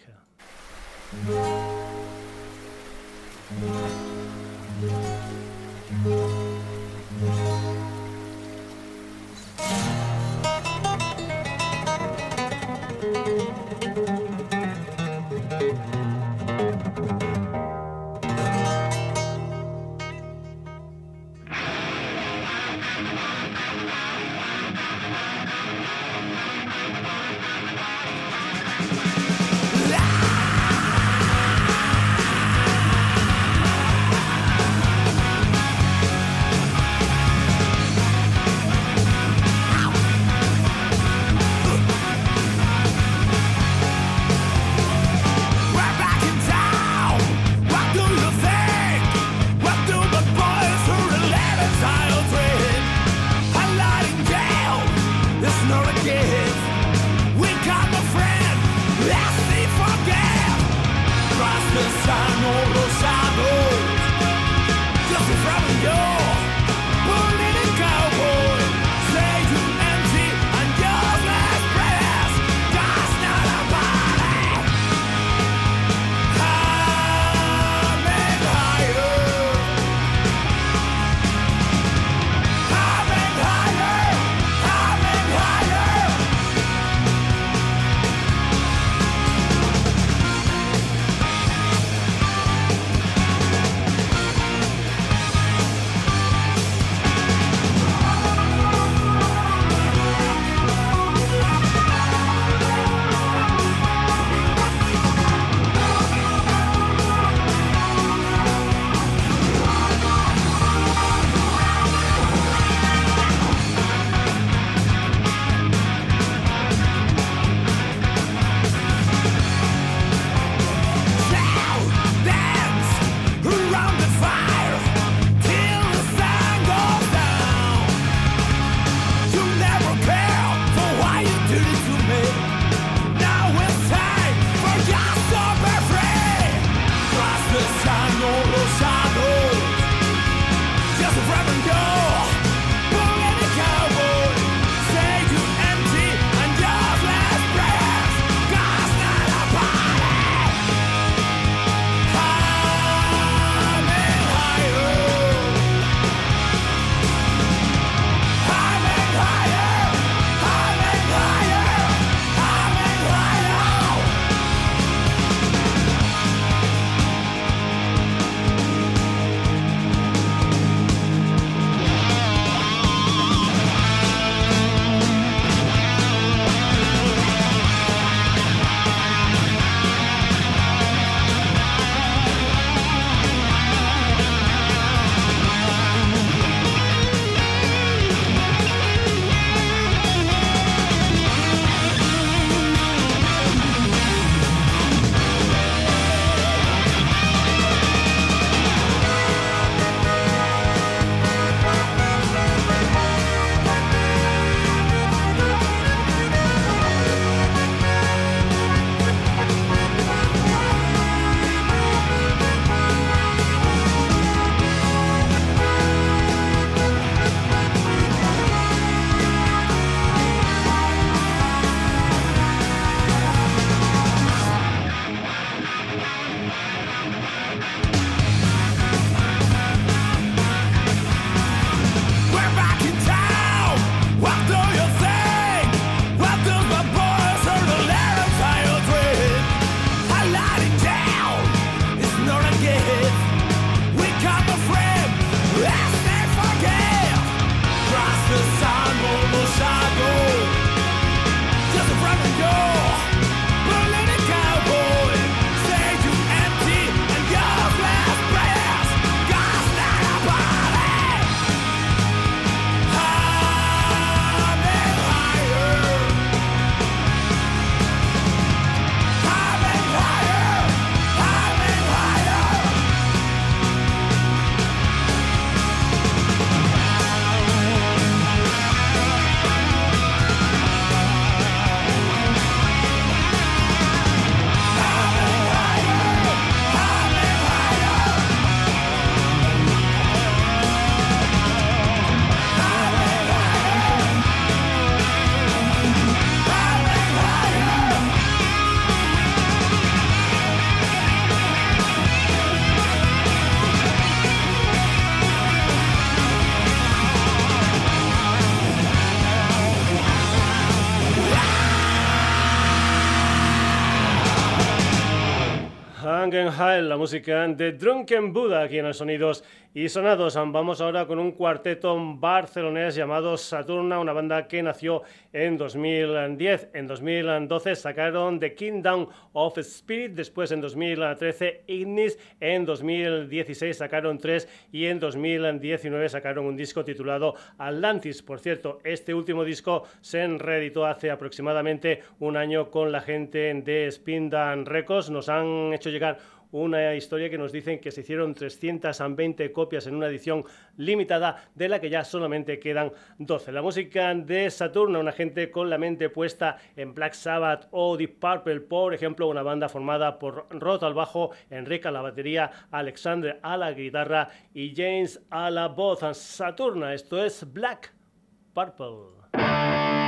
no 62.48 62.87
música 317.08 317.48
de 317.48 317.72
Drunken 317.72 318.34
Buddha 318.34 318.64
aquí 318.64 318.80
en 318.80 318.86
los 318.86 318.98
sonidos 318.98 319.42
y 319.74 319.88
sonados. 319.88 320.36
Vamos 320.36 320.82
ahora 320.82 321.06
con 321.06 321.20
un 321.20 321.32
cuarteto 321.32 321.96
barcelonés 322.18 322.96
llamado 322.96 323.38
Saturna, 323.38 324.00
una 324.00 324.12
banda 324.12 324.48
que 324.48 324.62
nació 324.62 325.04
en 325.32 325.56
2010. 325.56 326.72
En 326.74 326.88
2012 326.88 327.76
sacaron 327.76 328.40
The 328.40 328.56
Kingdom 328.56 329.08
of 329.32 329.58
Spirit, 329.60 330.16
después 330.16 330.52
en 330.52 330.60
2013 330.60 331.64
Ignis, 331.68 332.18
en 332.42 332.66
2016 332.66 333.78
sacaron 333.78 334.18
tres 334.18 334.50
y 334.72 334.88
en 334.88 335.00
2019 335.00 336.10
sacaron 336.10 336.46
un 336.46 336.58
disco 336.58 336.84
titulado 336.84 337.36
Atlantis. 337.58 338.22
Por 338.22 338.40
cierto, 338.40 338.80
este 338.84 339.14
último 339.14 339.46
disco 339.46 339.84
se 340.02 340.28
reeditó 340.28 340.86
hace 340.86 341.10
aproximadamente 341.10 342.02
un 342.20 342.36
año 342.36 342.70
con 342.70 342.92
la 342.92 343.00
gente 343.00 343.54
de 343.54 343.90
Spindan 343.92 344.66
Records. 344.66 345.10
Nos 345.10 345.30
han 345.30 345.72
hecho 345.72 345.90
llegar 345.90 346.18
una 346.52 346.96
historia 346.96 347.30
que 347.30 347.38
nos 347.38 347.52
dicen 347.52 347.80
que 347.80 347.92
se 347.92 348.02
hicieron 348.02 348.34
320 348.34 349.52
copias 349.52 349.88
en 349.88 349.96
una 349.96 350.08
edición 350.08 350.44
limitada, 350.78 351.50
de 351.56 351.70
la 351.70 351.80
que 351.80 351.90
ya 351.90 352.04
solamente 352.04 352.60
quedan 352.60 352.92
12. 353.18 353.52
La 353.52 353.62
música 353.62 354.14
de 354.14 354.50
Saturno, 354.50 355.00
una 355.00 355.12
gente 355.12 355.52
con 355.52 355.70
la 355.70 355.78
mente 355.78 356.10
puesta 356.10 356.58
en 356.76 356.94
Black 356.94 357.14
Sabbath 357.14 357.68
o 357.72 357.98
Deep 357.98 358.20
Purple, 358.20 358.62
por 358.62 358.94
ejemplo, 358.94 359.28
una 359.28 359.44
banda 359.44 359.70
formada 359.70 360.20
por 360.20 360.48
Roth 360.50 360.84
al 360.84 360.94
bajo, 360.94 361.32
Enrique 361.50 361.88
a 361.88 361.92
la 361.92 362.02
batería, 362.02 362.52
Alexander 362.72 363.40
a 363.42 363.58
la 363.58 363.72
guitarra 363.72 364.30
y 364.54 364.74
James 364.76 365.22
a 365.30 365.50
la 365.50 365.68
voz. 365.68 366.00
Saturna, 366.18 366.94
esto 366.94 367.24
es 367.24 367.52
Black 367.52 367.94
Purple. 368.54 370.07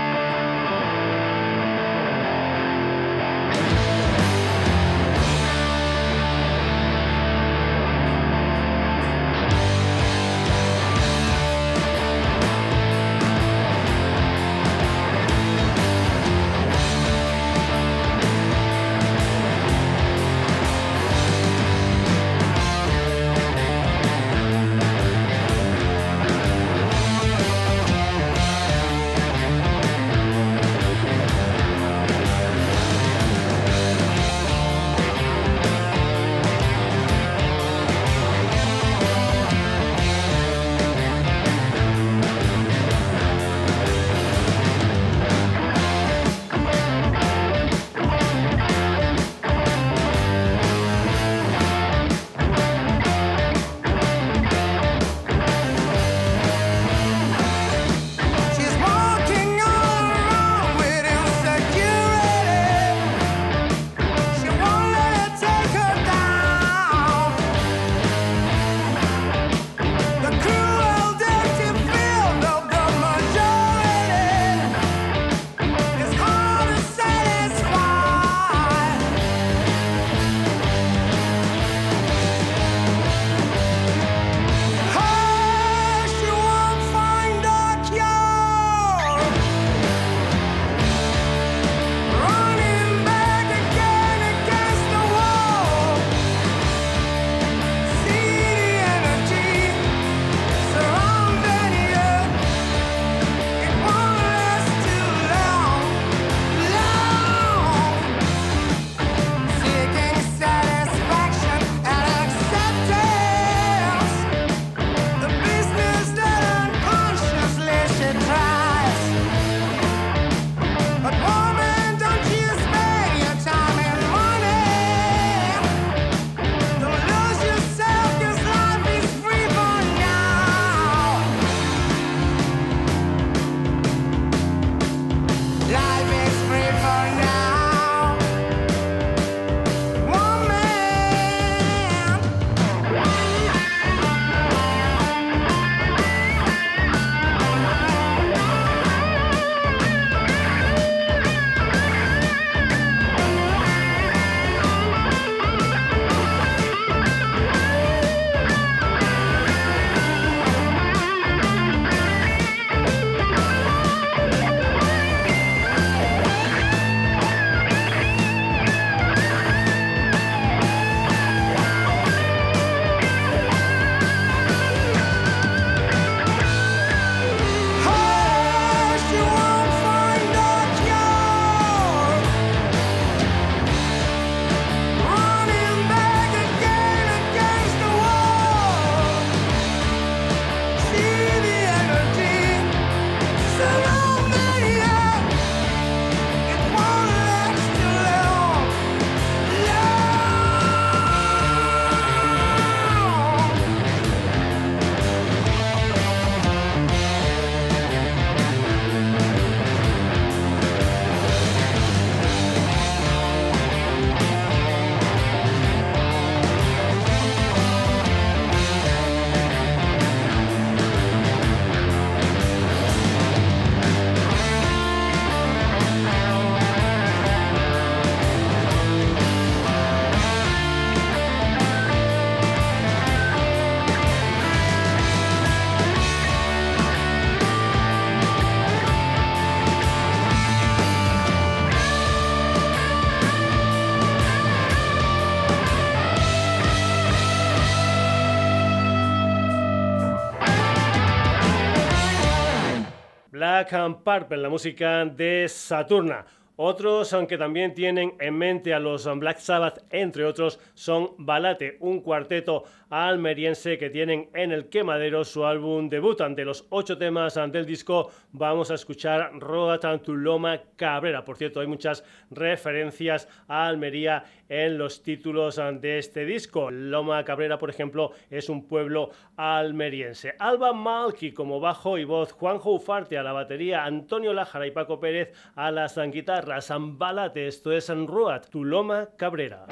Black 253.70 254.42
la 254.42 254.50
música 254.50 255.06
de 255.06 255.48
Saturna. 255.48 256.26
Otros, 256.56 257.14
aunque 257.14 257.38
también 257.38 257.74
tienen 257.74 258.16
en 258.20 258.38
mente 258.38 258.74
a 258.74 258.80
los 258.80 259.08
Black 259.20 259.38
Sabbath, 259.38 259.86
entre 259.92 260.26
otros, 260.26 260.60
son 260.74 261.12
Balate, 261.20 261.78
un 261.80 262.02
cuarteto 262.02 262.64
almeriense 262.90 263.78
que 263.78 263.90
tienen 263.90 264.30
en 264.34 264.52
el 264.52 264.68
quemadero 264.68 265.24
su 265.24 265.46
álbum 265.46 265.88
debut. 265.88 266.20
Ante 266.20 266.44
los 266.44 266.66
ocho 266.70 266.98
temas 266.98 267.36
del 267.36 267.66
disco 267.66 268.12
vamos 268.34 268.72
a 268.72 268.74
escuchar 268.74 269.32
Roda 269.40 269.80
Tuloma 270.00 270.62
Cabrera. 270.76 271.24
Por 271.24 271.38
cierto, 271.38 271.62
hay 271.62 271.68
muchas 271.68 272.04
referencias 272.32 273.30
a 273.48 273.68
Almería 273.68 274.26
en 274.50 274.78
los 274.78 275.02
títulos 275.04 275.62
de 275.80 276.00
este 276.00 276.26
disco. 276.26 276.72
Loma 276.72 277.24
Cabrera, 277.24 277.58
por 277.58 277.70
ejemplo, 277.70 278.12
es 278.30 278.50
un 278.50 278.68
pueblo 278.68 279.12
almeriense. 279.38 280.34
Alba 280.40 280.74
Malki 280.74 281.32
como 281.32 281.60
bajo 281.60 281.98
y 281.98 282.04
voz, 282.04 282.34
Juanjo 282.34 282.72
Ufarte 282.72 283.18
a 283.18 283.24
la 283.24 283.32
batería, 283.32 283.86
Antonio 283.86 284.34
Lájara 284.34 284.68
y 284.68 284.72
Paco 284.72 285.00
Pérez 285.00 285.32
a 285.56 285.72
las 285.72 285.98
guitarras, 286.12 286.72
Ambalate, 286.72 287.48
esto 287.48 287.72
es 287.72 287.90
Ruat, 287.90 288.50
Tuloma 288.50 289.10
Cabrera. 289.16 289.66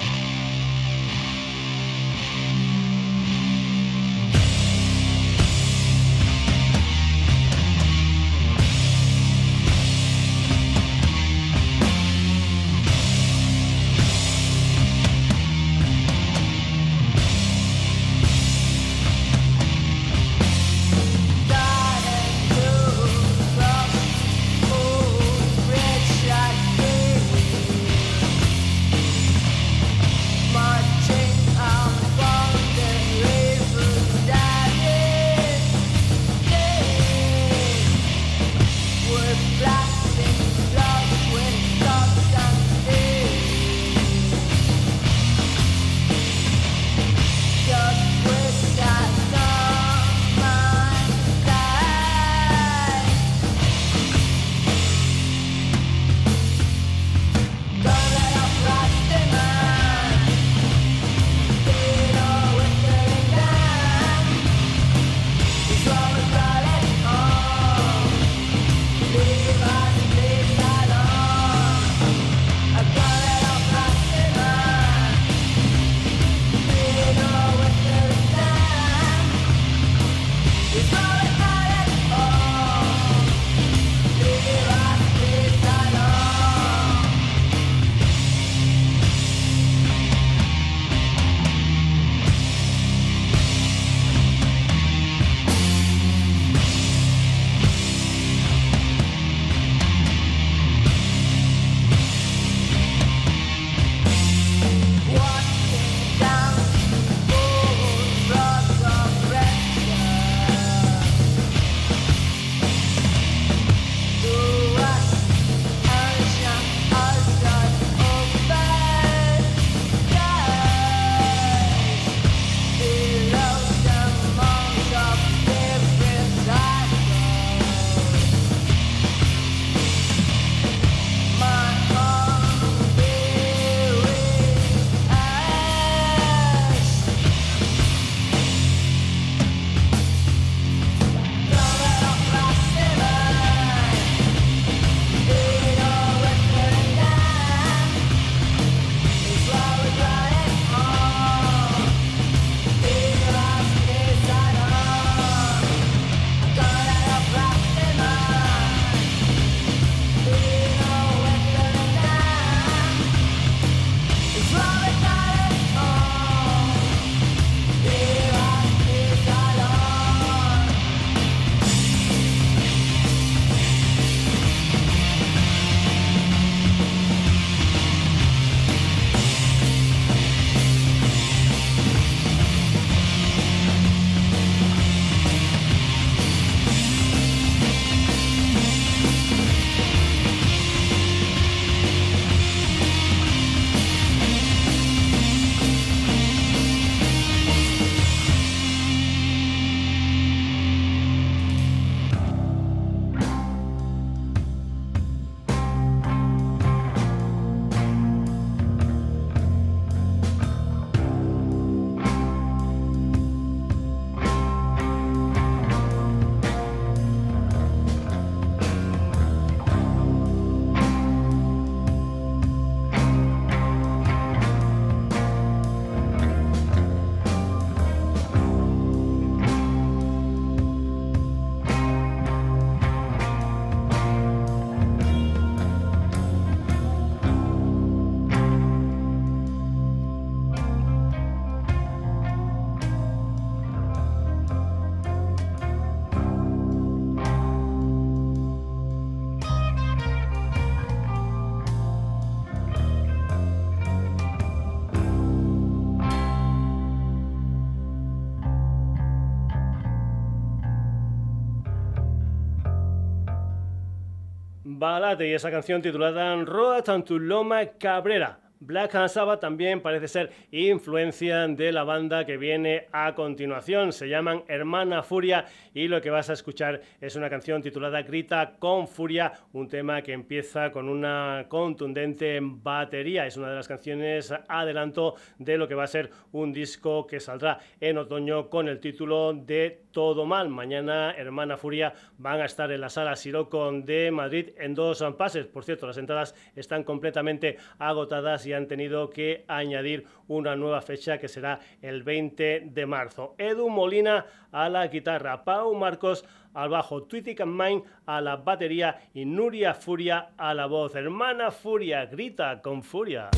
Balate 264.78 265.28
y 265.28 265.32
esa 265.32 265.50
canción 265.50 265.82
titulada 265.82 266.36
Road 266.44 266.84
to 267.02 267.18
Loma 267.18 267.66
Cabrera. 267.80 268.38
Black 268.60 269.08
Sabbath 269.08 269.40
también 269.40 269.80
parece 269.80 270.08
ser 270.08 270.32
influencia 270.50 271.46
de 271.46 271.70
la 271.72 271.84
banda 271.84 272.24
que 272.24 272.36
viene 272.36 272.86
a 272.92 273.14
continuación. 273.14 273.92
Se 273.92 274.08
llaman 274.08 274.42
Hermana 274.48 275.02
Furia 275.02 275.46
y 275.74 275.86
lo 275.86 276.00
que 276.00 276.10
vas 276.10 276.30
a 276.30 276.32
escuchar 276.32 276.80
es 277.00 277.14
una 277.14 277.30
canción 277.30 277.62
titulada 277.62 278.02
Grita 278.02 278.56
con 278.58 278.88
Furia, 278.88 279.32
un 279.52 279.68
tema 279.68 280.02
que 280.02 280.12
empieza 280.12 280.72
con 280.72 280.88
una 280.88 281.46
contundente 281.48 282.38
batería. 282.40 283.26
Es 283.26 283.36
una 283.36 283.50
de 283.50 283.56
las 283.56 283.68
canciones 283.68 284.32
adelanto 284.48 285.14
de 285.38 285.56
lo 285.56 285.68
que 285.68 285.74
va 285.74 285.84
a 285.84 285.88
ser 285.88 286.10
un 286.32 286.52
disco 286.52 287.06
que 287.06 287.20
saldrá 287.20 287.58
en 287.80 287.98
otoño 287.98 288.48
con 288.48 288.68
el 288.68 288.80
título 288.80 289.34
de 289.34 289.82
Todo 289.98 290.26
Mal. 290.26 290.48
Mañana 290.48 291.10
Hermana 291.10 291.56
Furia 291.56 291.92
van 292.18 292.40
a 292.40 292.44
estar 292.44 292.70
en 292.70 292.80
la 292.80 292.88
sala 292.88 293.16
Siroco 293.16 293.72
de 293.72 294.12
Madrid 294.12 294.50
en 294.56 294.72
dos 294.72 295.04
pases. 295.18 295.46
Por 295.46 295.64
cierto, 295.64 295.88
las 295.88 295.98
entradas 295.98 296.36
están 296.54 296.84
completamente 296.84 297.56
agotadas 297.80 298.46
y 298.46 298.52
han 298.52 298.68
tenido 298.68 299.10
que 299.10 299.44
añadir 299.48 300.06
una 300.28 300.54
nueva 300.54 300.82
fecha 300.82 301.18
que 301.18 301.26
será 301.26 301.58
el 301.82 302.04
20 302.04 302.68
de 302.70 302.86
marzo. 302.86 303.34
Edu 303.38 303.68
Molina 303.68 304.24
a 304.52 304.68
la 304.68 304.86
guitarra, 304.86 305.42
Pau 305.42 305.74
Marcos 305.74 306.24
al 306.54 306.68
bajo, 306.68 307.02
Twitty 307.02 307.34
Mine 307.44 307.82
a 308.06 308.20
la 308.20 308.36
batería 308.36 309.00
y 309.12 309.24
Nuria 309.24 309.74
Furia 309.74 310.30
a 310.36 310.54
la 310.54 310.66
voz. 310.66 310.94
Hermana 310.94 311.50
Furia, 311.50 312.06
grita 312.06 312.62
con 312.62 312.84
furia. 312.84 313.30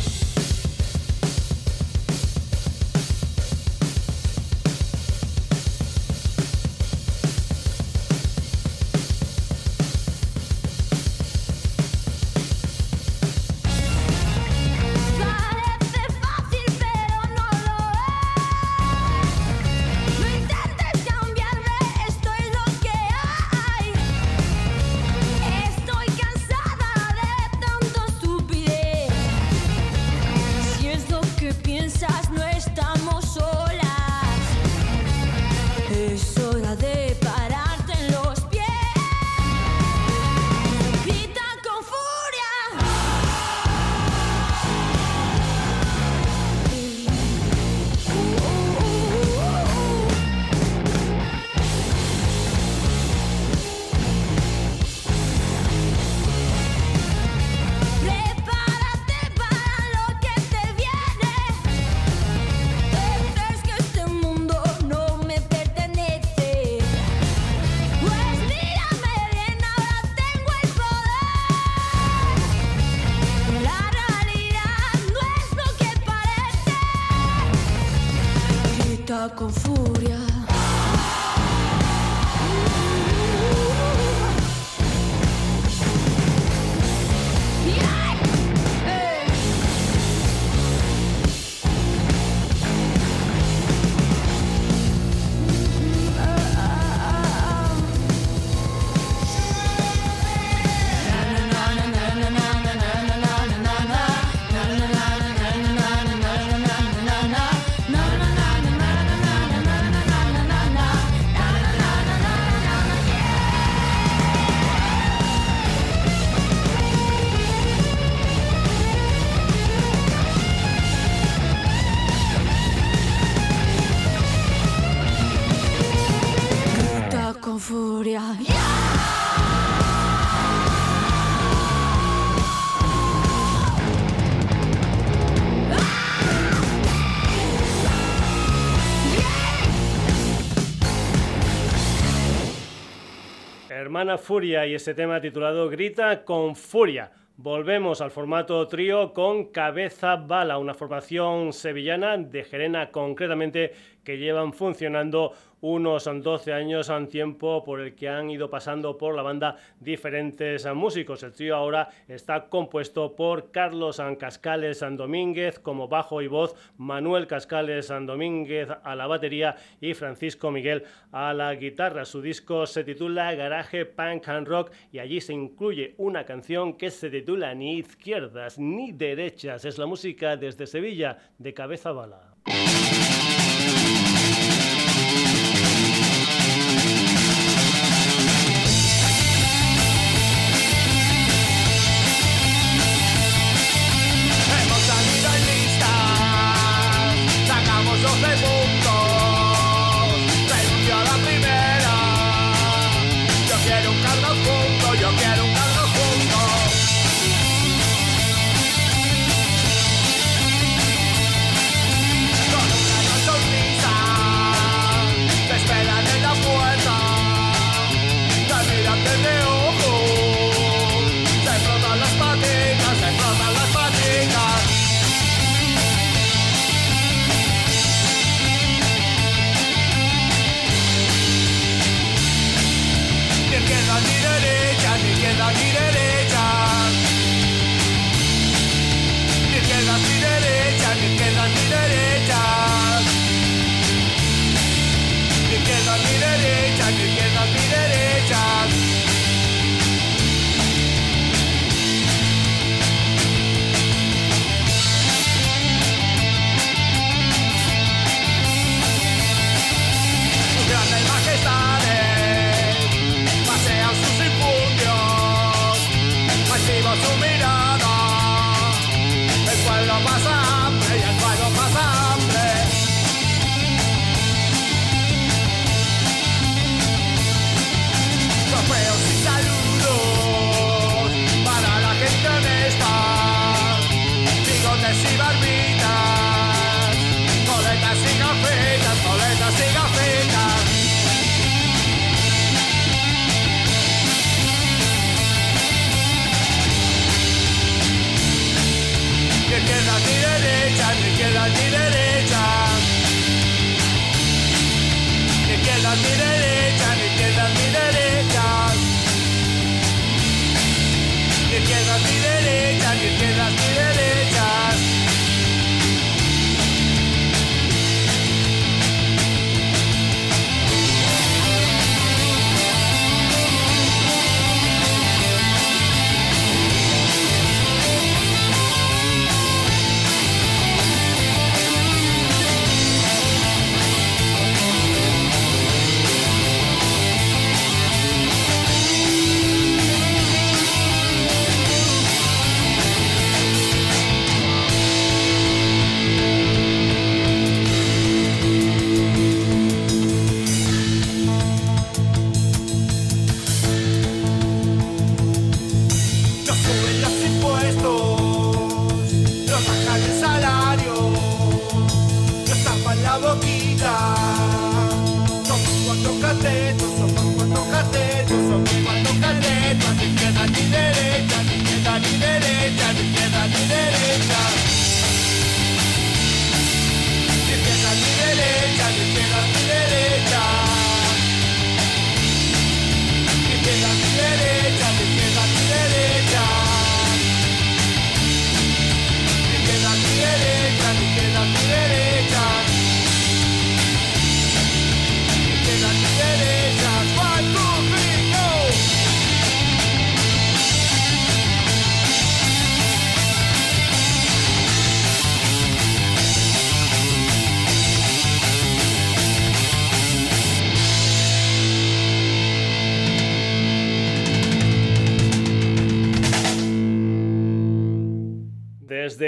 Furia 144.16 144.66
y 144.66 144.74
este 144.74 144.94
tema 144.94 145.20
titulado 145.20 145.68
Grita 145.68 146.24
con 146.24 146.57
Furia. 146.57 147.12
Volvemos 147.36 148.01
al 148.01 148.11
formato 148.11 148.66
trío 148.66 149.12
con 149.12 149.53
Cabeza 149.53 150.16
Bala, 150.16 150.57
una 150.57 150.72
formación 150.72 151.53
sevillana 151.53 152.16
de 152.16 152.42
Gerena 152.44 152.90
concretamente 152.90 153.74
que 154.03 154.16
llevan 154.16 154.55
funcionando 154.55 155.32
unos 155.61 156.04
12 156.04 156.52
años 156.52 156.88
en 156.88 157.08
tiempo 157.08 157.62
por 157.64 157.80
el 157.80 157.94
que 157.94 158.08
han 158.08 158.30
ido 158.30 158.50
pasando 158.50 158.96
por 158.96 159.14
la 159.14 159.22
banda 159.22 159.56
diferentes 159.78 160.66
músicos. 160.74 161.22
El 161.22 161.32
trío 161.32 161.56
ahora 161.56 161.88
está 162.08 162.48
compuesto 162.48 163.14
por 163.14 163.50
Carlos 163.50 164.00
Cascales 164.18 164.78
San 164.78 164.96
Domínguez 164.96 165.58
como 165.58 165.88
bajo 165.88 166.22
y 166.22 166.26
voz, 166.26 166.54
Manuel 166.78 167.26
Cascales 167.26 167.86
San 167.86 168.06
Domínguez 168.06 168.68
a 168.82 168.94
la 168.94 169.06
batería 169.06 169.56
y 169.80 169.94
Francisco 169.94 170.50
Miguel 170.50 170.84
a 171.12 171.34
la 171.34 171.54
guitarra. 171.54 172.04
Su 172.04 172.22
disco 172.22 172.66
se 172.66 172.84
titula 172.84 173.34
Garaje 173.34 173.84
Punk 173.86 174.28
and 174.28 174.48
Rock 174.48 174.72
y 174.92 174.98
allí 174.98 175.20
se 175.20 175.32
incluye 175.32 175.94
una 175.98 176.24
canción 176.24 176.74
que 176.74 176.90
se 176.90 177.11
titula 177.11 177.54
Ni 177.54 177.78
izquierdas 177.78 178.58
ni 178.58 178.92
derechas. 178.92 179.64
Es 179.64 179.78
la 179.78 179.86
música 179.86 180.36
desde 180.36 180.66
Sevilla 180.66 181.18
de 181.38 181.54
Cabeza 181.54 181.92
Bala. 181.92 182.34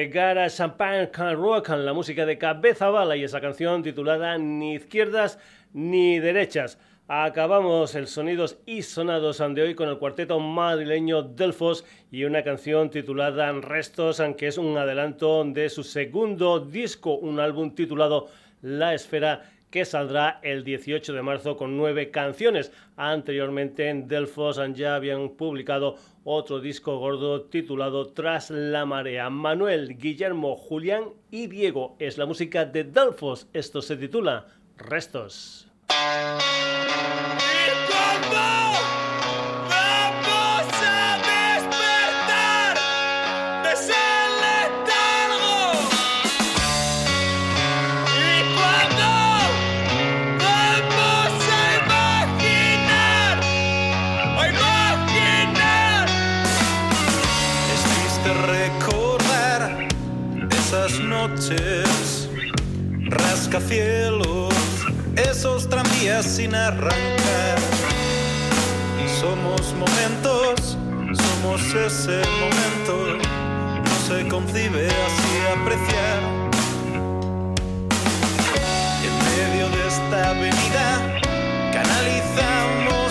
Gara 0.09 0.49
Champagne 0.49 1.11
Can 1.11 1.37
Rock, 1.37 1.69
la 1.71 1.93
música 1.93 2.25
de 2.27 2.39
Cabeza 2.39 2.89
Bala 2.89 3.17
y 3.17 3.25
esa 3.25 3.41
canción 3.41 3.83
titulada 3.83 4.39
Ni 4.39 4.75
izquierdas 4.75 5.39
ni 5.73 6.19
derechas. 6.19 6.79
Acabamos 7.09 7.95
el 7.95 8.07
sonidos 8.07 8.59
y 8.65 8.83
sonados 8.83 9.39
de 9.39 9.63
hoy 9.63 9.75
con 9.75 9.89
el 9.89 9.99
cuarteto 9.99 10.41
madrileño 10.41 11.23
Delfos 11.23 11.85
y 12.11 12.25
una 12.25 12.43
canción 12.43 12.91
titulada 12.91 13.53
Restos, 13.53 14.23
que 14.37 14.47
es 14.47 14.59
un 14.59 14.77
adelanto 14.77 15.45
de 15.45 15.69
su 15.69 15.83
segundo 15.83 16.61
disco, 16.61 17.17
un 17.17 17.39
álbum 17.39 17.75
titulado 17.75 18.29
La 18.63 18.95
Esfera 18.95 19.43
que 19.73 19.85
saldrá 19.87 20.39
el 20.43 20.63
18 20.63 21.15
de 21.15 21.23
marzo 21.23 21.57
con 21.57 21.77
nueve 21.77 22.13
canciones. 22.13 22.71
Anteriormente 22.97 23.89
en 23.89 24.07
Delfos 24.07 24.61
ya 24.75 24.95
habían 24.95 25.31
publicado 25.31 25.97
otro 26.25 26.61
disco 26.61 26.99
gordo 26.99 27.43
titulado 27.43 28.11
Tras 28.11 28.51
la 28.51 28.85
marea. 28.85 29.31
Manuel, 29.31 29.97
Guillermo, 29.99 30.57
Julián 30.57 31.07
y 31.31 31.47
Diego 31.49 31.97
es 31.99 32.19
la 32.19 32.27
música 32.27 32.67
de 32.67 32.85
Delfos. 32.85 33.49
Esto 33.55 33.81
se 33.83 33.97
titula 33.97 34.47
Restos. 34.77 35.67
¿Y 35.89 35.93
rascacielos, 63.53 64.55
esos 65.15 65.69
tranvías 65.69 66.25
sin 66.25 66.55
arrancar. 66.55 67.59
Somos 69.21 69.75
momentos, 69.75 70.79
somos 71.13 71.61
ese 71.75 72.23
momento, 72.41 73.19
no 73.85 73.95
se 74.09 74.27
concibe 74.29 74.87
así 74.87 75.33
apreciar. 75.61 76.21
En 79.05 79.15
medio 79.29 79.69
de 79.69 79.81
esta 79.87 80.31
avenida 80.31 80.87
canalizamos 81.73 83.02